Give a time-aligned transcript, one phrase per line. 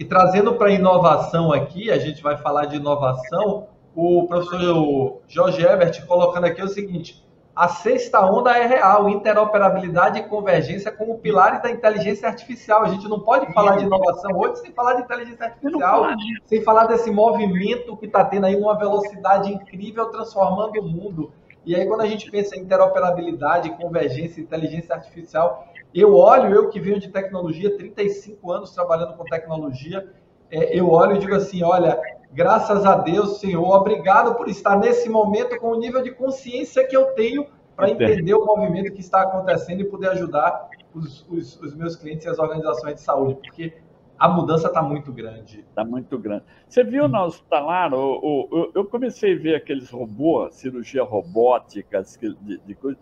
[0.00, 6.06] E trazendo para inovação aqui, a gente vai falar de inovação, o professor Jorge Ebert
[6.06, 7.22] colocando aqui o seguinte:
[7.54, 12.82] a sexta onda é real, interoperabilidade e convergência como pilares da inteligência artificial.
[12.82, 16.06] A gente não pode falar de inovação hoje sem falar de inteligência artificial,
[16.46, 21.30] sem falar desse movimento que está tendo aí uma velocidade incrível transformando o mundo.
[21.66, 26.80] E aí, quando a gente pensa em interoperabilidade, convergência, inteligência artificial, eu olho, eu que
[26.80, 30.12] venho de tecnologia, 35 anos trabalhando com tecnologia,
[30.50, 32.00] é, eu olho e digo assim: olha,
[32.32, 33.68] Graças a Deus, Senhor.
[33.68, 38.34] Obrigado por estar nesse momento com o nível de consciência que eu tenho para entender
[38.34, 42.38] o movimento que está acontecendo e poder ajudar os, os, os meus clientes e as
[42.38, 43.72] organizações de saúde, porque
[44.16, 45.60] a mudança está muito grande.
[45.60, 46.44] Está muito grande.
[46.68, 52.02] Você viu na hospitalar, o, o, eu comecei a ver aqueles robôs, cirurgia robótica,
[52.42, 52.98] de, de coisa,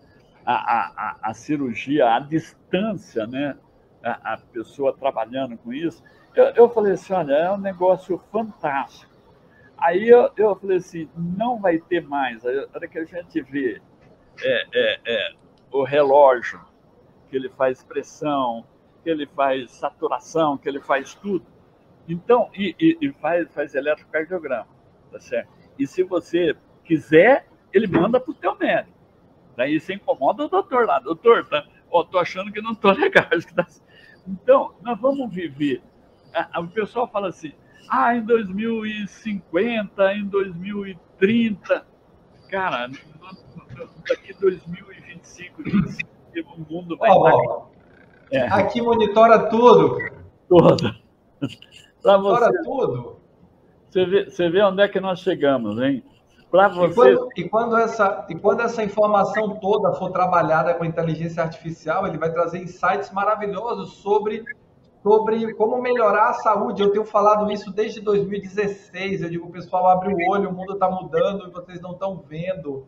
[0.51, 3.55] a, a, a, cirurgia à distância, né?
[4.03, 6.03] A, a pessoa trabalhando com isso.
[6.33, 9.11] Eu, eu falei assim, olha, é um negócio fantástico.
[9.77, 12.43] Aí eu, eu falei assim, não vai ter mais.
[12.45, 13.79] Aí, hora que a gente vê
[14.41, 15.33] é, é, é,
[15.71, 16.59] o relógio,
[17.29, 18.65] que ele faz pressão,
[19.03, 21.45] que ele faz saturação, que ele faz tudo.
[22.07, 24.67] Então, e, e, e faz, faz eletrocardiograma,
[25.11, 25.49] tá certo?
[25.77, 28.98] E se você quiser, ele manda para o teu médico.
[29.59, 30.99] Daí você incomoda o doutor lá.
[30.99, 33.27] Doutor, tá, ó, tô achando que não tô legal.
[33.53, 33.67] Tá...
[34.25, 35.83] Então, nós vamos viver.
[36.57, 37.51] O pessoal fala assim,
[37.89, 41.85] ah, em 2050, em 2030.
[42.49, 42.87] Cara,
[44.07, 46.09] daqui 2025, 2025
[46.55, 47.69] o mundo vai oh, estar...
[48.31, 48.47] É.
[48.53, 49.97] Aqui monitora tudo.
[50.47, 50.95] Tudo.
[52.05, 53.19] monitora você, tudo.
[53.89, 56.01] Você vê, você vê onde é que nós chegamos, hein?
[56.51, 56.89] Para você.
[56.89, 62.07] E quando, e quando, essa, e quando essa informação toda for trabalhada com inteligência artificial,
[62.07, 64.43] ele vai trazer insights maravilhosos sobre
[65.01, 66.81] sobre como melhorar a saúde.
[66.81, 69.21] Eu tenho falado isso desde 2016.
[69.21, 72.85] Eu digo, pessoal, abre o olho, o mundo está mudando e vocês não estão vendo.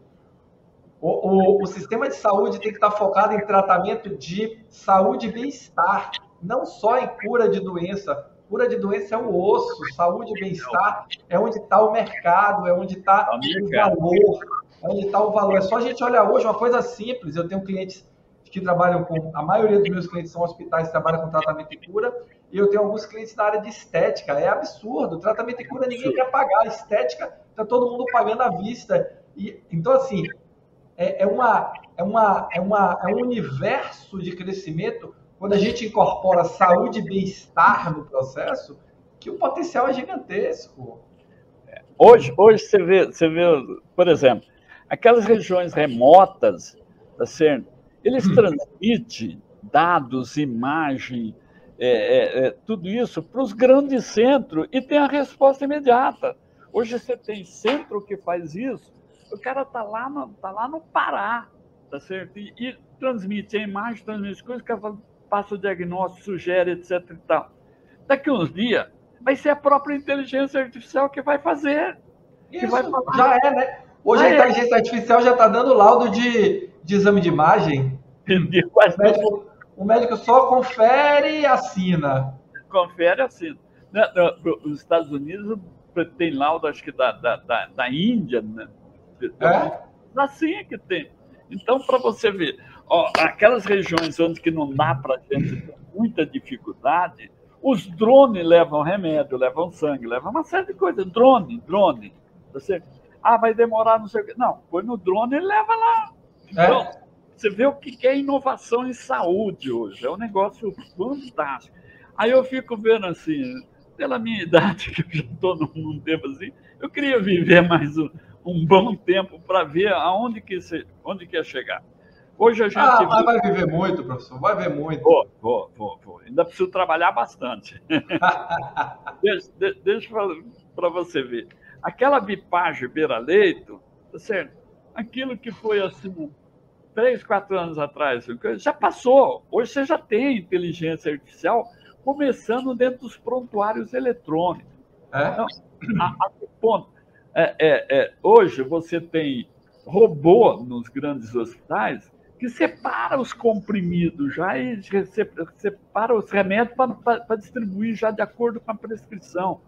[1.00, 5.28] O, o, o, sistema de saúde tem que estar tá focado em tratamento de saúde
[5.28, 6.12] e bem-estar,
[6.42, 8.30] não só em cura de doença.
[8.52, 12.74] Cura de doença é o osso, saúde e bem-estar é onde está o mercado, é
[12.74, 14.40] onde está tá o valor,
[14.84, 15.56] é onde está o valor.
[15.56, 17.38] É só a gente olhar hoje uma coisa simples.
[17.38, 18.06] Eu tenho clientes
[18.44, 19.32] que trabalham com.
[19.34, 22.14] A maioria dos meus clientes são hospitais que trabalham com tratamento e cura.
[22.52, 24.34] E eu tenho alguns clientes na área de estética.
[24.34, 25.18] É absurdo.
[25.18, 26.68] Tratamento e cura ninguém quer pagar.
[26.68, 29.14] Estética está todo mundo pagando à vista.
[29.34, 30.28] E, então, assim,
[30.98, 35.88] é, é, uma, é, uma, é, uma, é um universo de crescimento quando a gente
[35.88, 38.78] incorpora saúde e bem-estar no processo,
[39.20, 41.00] que o potencial é gigantesco.
[41.98, 43.42] Hoje, hoje você, vê, você vê,
[43.96, 44.48] por exemplo,
[44.88, 46.78] aquelas regiões remotas,
[47.18, 47.66] tá certo?
[48.04, 48.36] Eles hum.
[48.36, 51.36] transmitem dados, imagem,
[51.80, 56.38] é, é, é, tudo isso para os grandes centros e tem a resposta imediata.
[56.72, 58.94] Hoje você tem centro que faz isso,
[59.34, 61.48] o cara está lá, no, tá lá no Pará,
[61.90, 62.38] tá certo?
[62.38, 64.72] E, e transmite a imagem, transmite coisas, que
[65.32, 66.92] passa o diagnóstico, sugere, etc.
[67.10, 67.50] E tal.
[68.06, 68.88] Daqui uns dias,
[69.22, 71.98] vai ser a própria inteligência artificial que vai fazer.
[72.52, 72.84] Isso, vai
[73.16, 73.80] já é, né?
[74.04, 74.36] Hoje ah, a é.
[74.36, 74.78] inteligência é.
[74.78, 78.00] artificial já está dando laudo de de exame de imagem.
[78.24, 78.64] Entendi.
[78.66, 79.46] O médico,
[79.78, 82.38] o médico só confere e assina.
[82.70, 83.58] Confere e assina.
[83.92, 84.04] Né,
[84.64, 85.60] os Estados Unidos
[86.18, 88.68] tem laudo, acho que da, da, da, da Índia, né?
[89.40, 89.80] É?
[90.16, 91.12] Assim é que tem.
[91.50, 95.76] Então, para você ver, ó, aquelas regiões onde que não dá para a gente ter
[95.94, 97.32] muita dificuldade,
[97.62, 101.06] os drones levam remédio, levam sangue, levam uma série de coisas.
[101.06, 102.14] Drone, drone.
[102.54, 102.82] Você,
[103.22, 104.34] ah, vai demorar, não sei o quê.
[104.36, 106.12] Não, põe no drone e leva lá.
[106.58, 106.64] É.
[106.64, 106.92] Então,
[107.36, 110.06] você vê o que é inovação em saúde hoje.
[110.06, 111.76] É um negócio fantástico.
[112.18, 113.42] Aí eu fico vendo assim,
[113.96, 118.10] pela minha idade, que eu já estou num tempo assim, eu queria viver mais um,
[118.46, 121.84] um bom tempo para ver aonde que, se, onde que ia chegar.
[122.42, 122.80] Hoje a gente.
[122.80, 125.04] Ah, mas vai viver muito, professor, vai ver muito.
[125.04, 126.20] Vou, vou, vou, vou.
[126.22, 127.80] Ainda preciso trabalhar bastante.
[129.22, 129.52] deixa
[129.84, 130.10] deixa
[130.76, 131.48] para você ver.
[131.84, 133.80] Aquela bipagem beira-leito,
[134.12, 134.58] tá certo?
[134.96, 136.32] Aquilo que foi assim,
[136.96, 138.26] três, quatro anos atrás,
[138.56, 139.46] já passou.
[139.52, 141.70] Hoje você já tem inteligência artificial
[142.04, 144.66] começando dentro dos prontuários eletrônicos.
[145.14, 145.28] É?
[145.28, 145.46] Então,
[146.00, 146.90] a, a, ponto,
[147.36, 149.48] é, é, é, hoje você tem
[149.86, 154.82] robô nos grandes hospitais que separa os comprimidos já e
[155.58, 159.62] separa os remédios para distribuir já de acordo com a prescrição.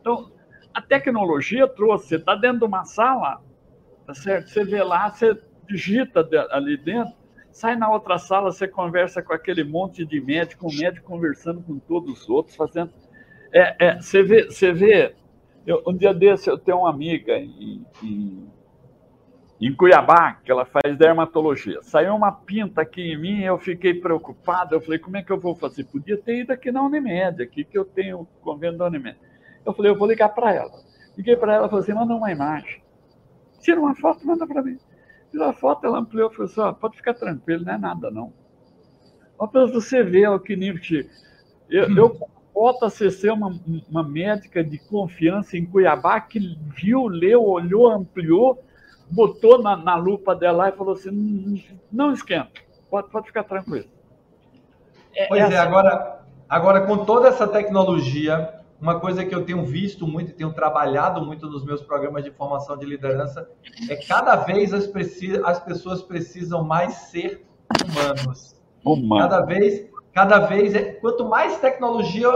[0.00, 0.32] Então,
[0.74, 3.40] a tecnologia trouxe, você está dentro de uma sala,
[4.04, 4.50] tá certo?
[4.50, 7.14] Você vê lá, você digita ali dentro,
[7.52, 11.78] sai na outra sala, você conversa com aquele monte de médico, um médico conversando com
[11.78, 12.92] todos os outros, fazendo.
[13.52, 15.14] É, é, você vê, você vê
[15.64, 18.50] eu, um dia desse eu tenho uma amiga em, em,
[19.60, 21.82] em, Cuiabá, que ela faz dermatologia.
[21.82, 24.74] Saiu uma pinta aqui em mim, eu fiquei preocupado.
[24.74, 25.84] Eu falei, como é que eu vou fazer?
[25.84, 29.18] Podia ter ido aqui na Unimed, aqui que eu tenho convênio da Unimed.
[29.66, 30.72] Eu falei, eu vou ligar para ela.
[31.16, 32.82] Liguei para ela e falei assim, manda uma imagem.
[33.60, 34.78] Tira uma foto, manda para mim.
[35.30, 38.32] Tirou a foto, ela ampliou falou assim, oh, pode ficar tranquilo, não é nada não.
[39.38, 41.08] Apenas você vê o que nível que...
[41.68, 43.56] Eu, eu volta a ser uma,
[43.88, 48.64] uma médica de confiança em Cuiabá que viu, leu, olhou, ampliou,
[49.10, 52.50] botou na, na lupa dela e falou assim: não esquenta,
[52.90, 53.86] pode, pode ficar tranquilo.
[55.14, 59.64] É, pois é, é agora, agora com toda essa tecnologia, uma coisa que eu tenho
[59.64, 63.48] visto muito e tenho trabalhado muito nos meus programas de formação de liderança
[63.88, 64.88] é cada vez as,
[65.44, 67.44] as pessoas precisam mais ser
[67.84, 68.56] humanos.
[68.84, 69.22] Humano.
[69.22, 69.88] Cada vez
[70.18, 72.28] cada vez, é, quanto mais tecnologia,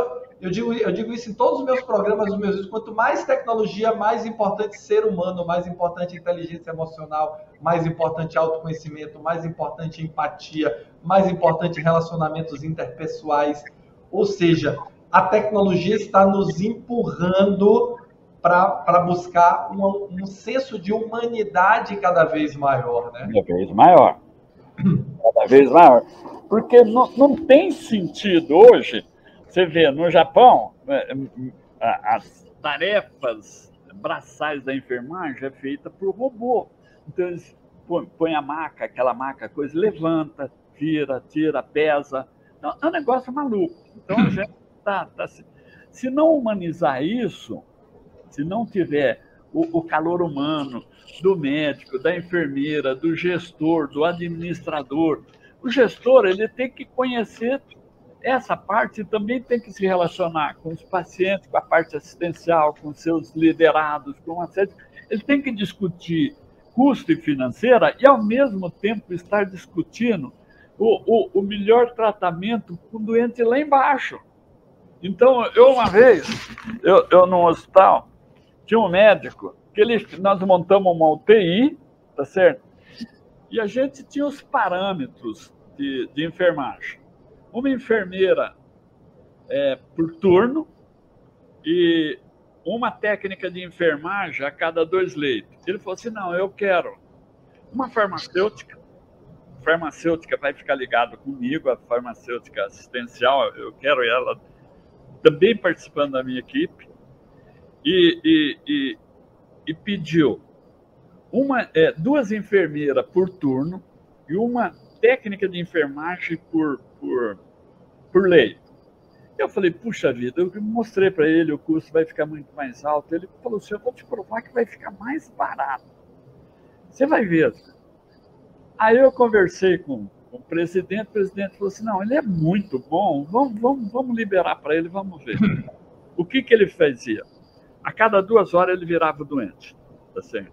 [0.43, 3.95] eu digo, eu digo isso em todos os meus programas, os meus quanto mais tecnologia,
[3.95, 11.31] mais importante ser humano, mais importante inteligência emocional, mais importante autoconhecimento, mais importante empatia, mais
[11.31, 13.63] importante relacionamentos interpessoais.
[14.11, 14.77] Ou seja,
[15.13, 17.99] a tecnologia está nos empurrando
[18.43, 23.31] para buscar um, um senso de humanidade cada vez maior, né?
[23.33, 24.19] Cada vez maior.
[25.23, 26.03] Cada vez maior.
[26.49, 29.07] Porque não, não tem sentido hoje,
[29.53, 31.15] você vê, no Japão, é,
[31.79, 36.71] as tarefas braçais da enfermagem é feita por robô.
[37.07, 37.55] Então, eles
[38.17, 42.27] põem a maca, aquela maca, coisa, levanta, tira, tira, pesa.
[42.57, 43.75] Então, é um negócio maluco.
[43.95, 44.53] Então, a gente
[44.83, 45.27] tá, tá
[45.91, 47.63] se não humanizar isso,
[48.31, 49.23] se não tiver
[49.53, 50.83] o, o, calor humano
[51.21, 55.23] do médico, da enfermeira, do gestor, do administrador,
[55.63, 57.61] o gestor ele tem que conhecer
[58.23, 62.93] essa parte também tem que se relacionar com os pacientes, com a parte assistencial, com
[62.95, 64.71] seus liderados, com uma série.
[65.11, 66.35] Ele tem que discutir
[66.75, 70.33] custo e financeira e, ao mesmo tempo, estar discutindo
[70.79, 74.19] o, o, o melhor tratamento com o doente lá embaixo.
[75.03, 76.25] Então, eu uma vez,
[76.83, 78.09] eu, eu no hospital,
[78.65, 81.77] tinha um médico que ele, nós montamos uma UTI,
[82.17, 82.63] tá certo?
[83.51, 87.02] E a gente tinha os parâmetros de, de enfermagem.
[87.53, 88.55] Uma enfermeira
[89.49, 90.67] é, por turno
[91.65, 92.19] e
[92.65, 95.67] uma técnica de enfermagem a cada dois leitos.
[95.67, 96.97] Ele falou assim: não, eu quero
[97.73, 98.79] uma farmacêutica.
[99.61, 104.41] A farmacêutica vai ficar ligada comigo, a farmacêutica assistencial, eu quero ela
[105.23, 106.89] também participando da minha equipe.
[107.85, 108.99] E, e, e,
[109.67, 110.41] e pediu
[111.33, 113.83] uma, é, duas enfermeiras por turno
[114.29, 114.71] e uma
[115.01, 117.39] técnica de enfermagem por, por,
[118.13, 118.57] por lei.
[119.37, 123.13] Eu falei, puxa vida, eu mostrei para ele, o custo vai ficar muito mais alto.
[123.13, 125.85] Ele falou assim, eu vou te provar que vai ficar mais barato.
[126.89, 127.53] Você vai ver.
[128.79, 132.79] Aí eu conversei com, com o presidente, o presidente falou assim, não, ele é muito
[132.79, 135.37] bom, vamos, vamos, vamos liberar para ele, vamos ver.
[136.15, 137.23] O que, que ele fazia?
[137.83, 139.75] A cada duas horas ele virava doente,
[140.15, 140.53] tá certo?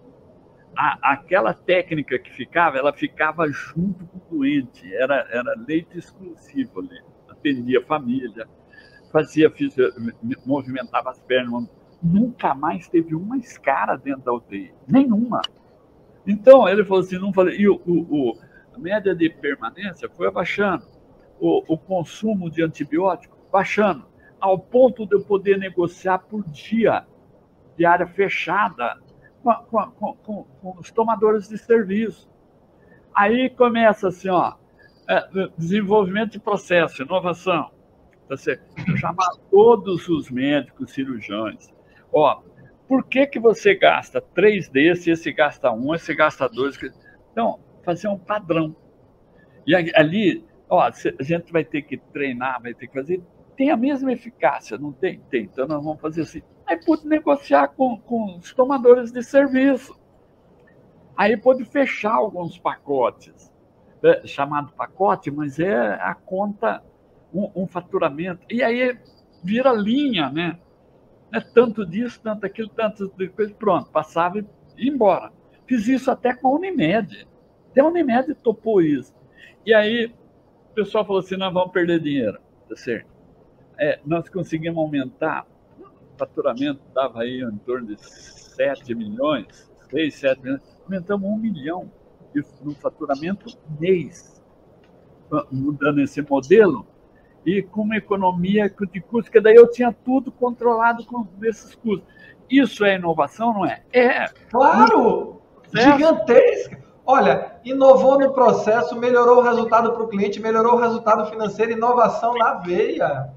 [0.76, 6.80] A, aquela técnica que ficava, ela ficava junto com o doente, era, era leite exclusivo
[6.80, 7.00] ali.
[7.28, 8.46] Atendia a família,
[9.12, 9.90] fazia, fazia,
[10.44, 11.68] movimentava as pernas.
[12.02, 15.42] Nunca mais teve uma escara dentro da UTI, nenhuma.
[16.26, 18.38] Então, ele falou assim, não falei, e o, o, o
[18.74, 20.86] a média de permanência foi abaixando,
[21.38, 24.06] o, o consumo de antibiótico baixando,
[24.40, 27.04] ao ponto de eu poder negociar por dia,
[27.76, 28.96] de área fechada,
[29.42, 32.28] com, com, com, com os tomadores de serviço.
[33.14, 34.54] Aí começa assim, ó,
[35.08, 37.70] é, desenvolvimento de processo, inovação.
[38.28, 38.62] Tá certo?
[38.96, 41.68] Chamar todos os médicos, cirurgiões.
[42.12, 42.42] Ó,
[42.86, 46.78] por que, que você gasta três desses, esse gasta um, esse gasta dois?
[47.32, 48.76] Então, fazer um padrão.
[49.66, 53.20] E ali, ó, a gente vai ter que treinar, vai ter que fazer.
[53.56, 55.20] Tem a mesma eficácia, não tem?
[55.28, 55.44] Tem.
[55.44, 59.92] Então, nós vamos fazer assim Aí pude negociar com, com os tomadores de serviço.
[61.16, 63.52] Aí pude fechar alguns pacotes,
[64.04, 66.80] é, chamado pacote, mas é a conta,
[67.34, 68.46] um, um, faturamento.
[68.48, 68.96] E aí
[69.42, 70.60] vira linha, né?
[71.32, 73.52] É tanto disso, tanto aquilo, tanto coisa.
[73.52, 74.46] Pronto, passava e
[74.78, 75.32] ia embora.
[75.66, 77.26] Fiz isso até com a Unimed.
[77.72, 79.12] Até a Unimed topou isso.
[79.66, 80.06] E aí
[80.70, 82.38] o pessoal falou assim: nós vamos perder dinheiro.
[82.68, 83.10] Tá certo?
[83.76, 85.49] É, nós conseguimos aumentar
[86.20, 91.90] faturamento dava aí em torno de 7 milhões, 6, 7 milhões, aumentamos um milhão
[92.62, 93.46] no faturamento
[93.78, 94.42] mês,
[95.50, 96.86] mudando esse modelo.
[97.44, 102.06] e com uma economia de custo, que daí eu tinha tudo controlado com esses custos.
[102.50, 103.82] Isso é inovação, não é?
[103.92, 104.26] É.
[104.50, 105.40] Claro!
[105.72, 106.82] Gigantesca!
[107.06, 112.34] Olha, inovou no processo, melhorou o resultado para o cliente, melhorou o resultado financeiro, inovação
[112.34, 113.32] na veia.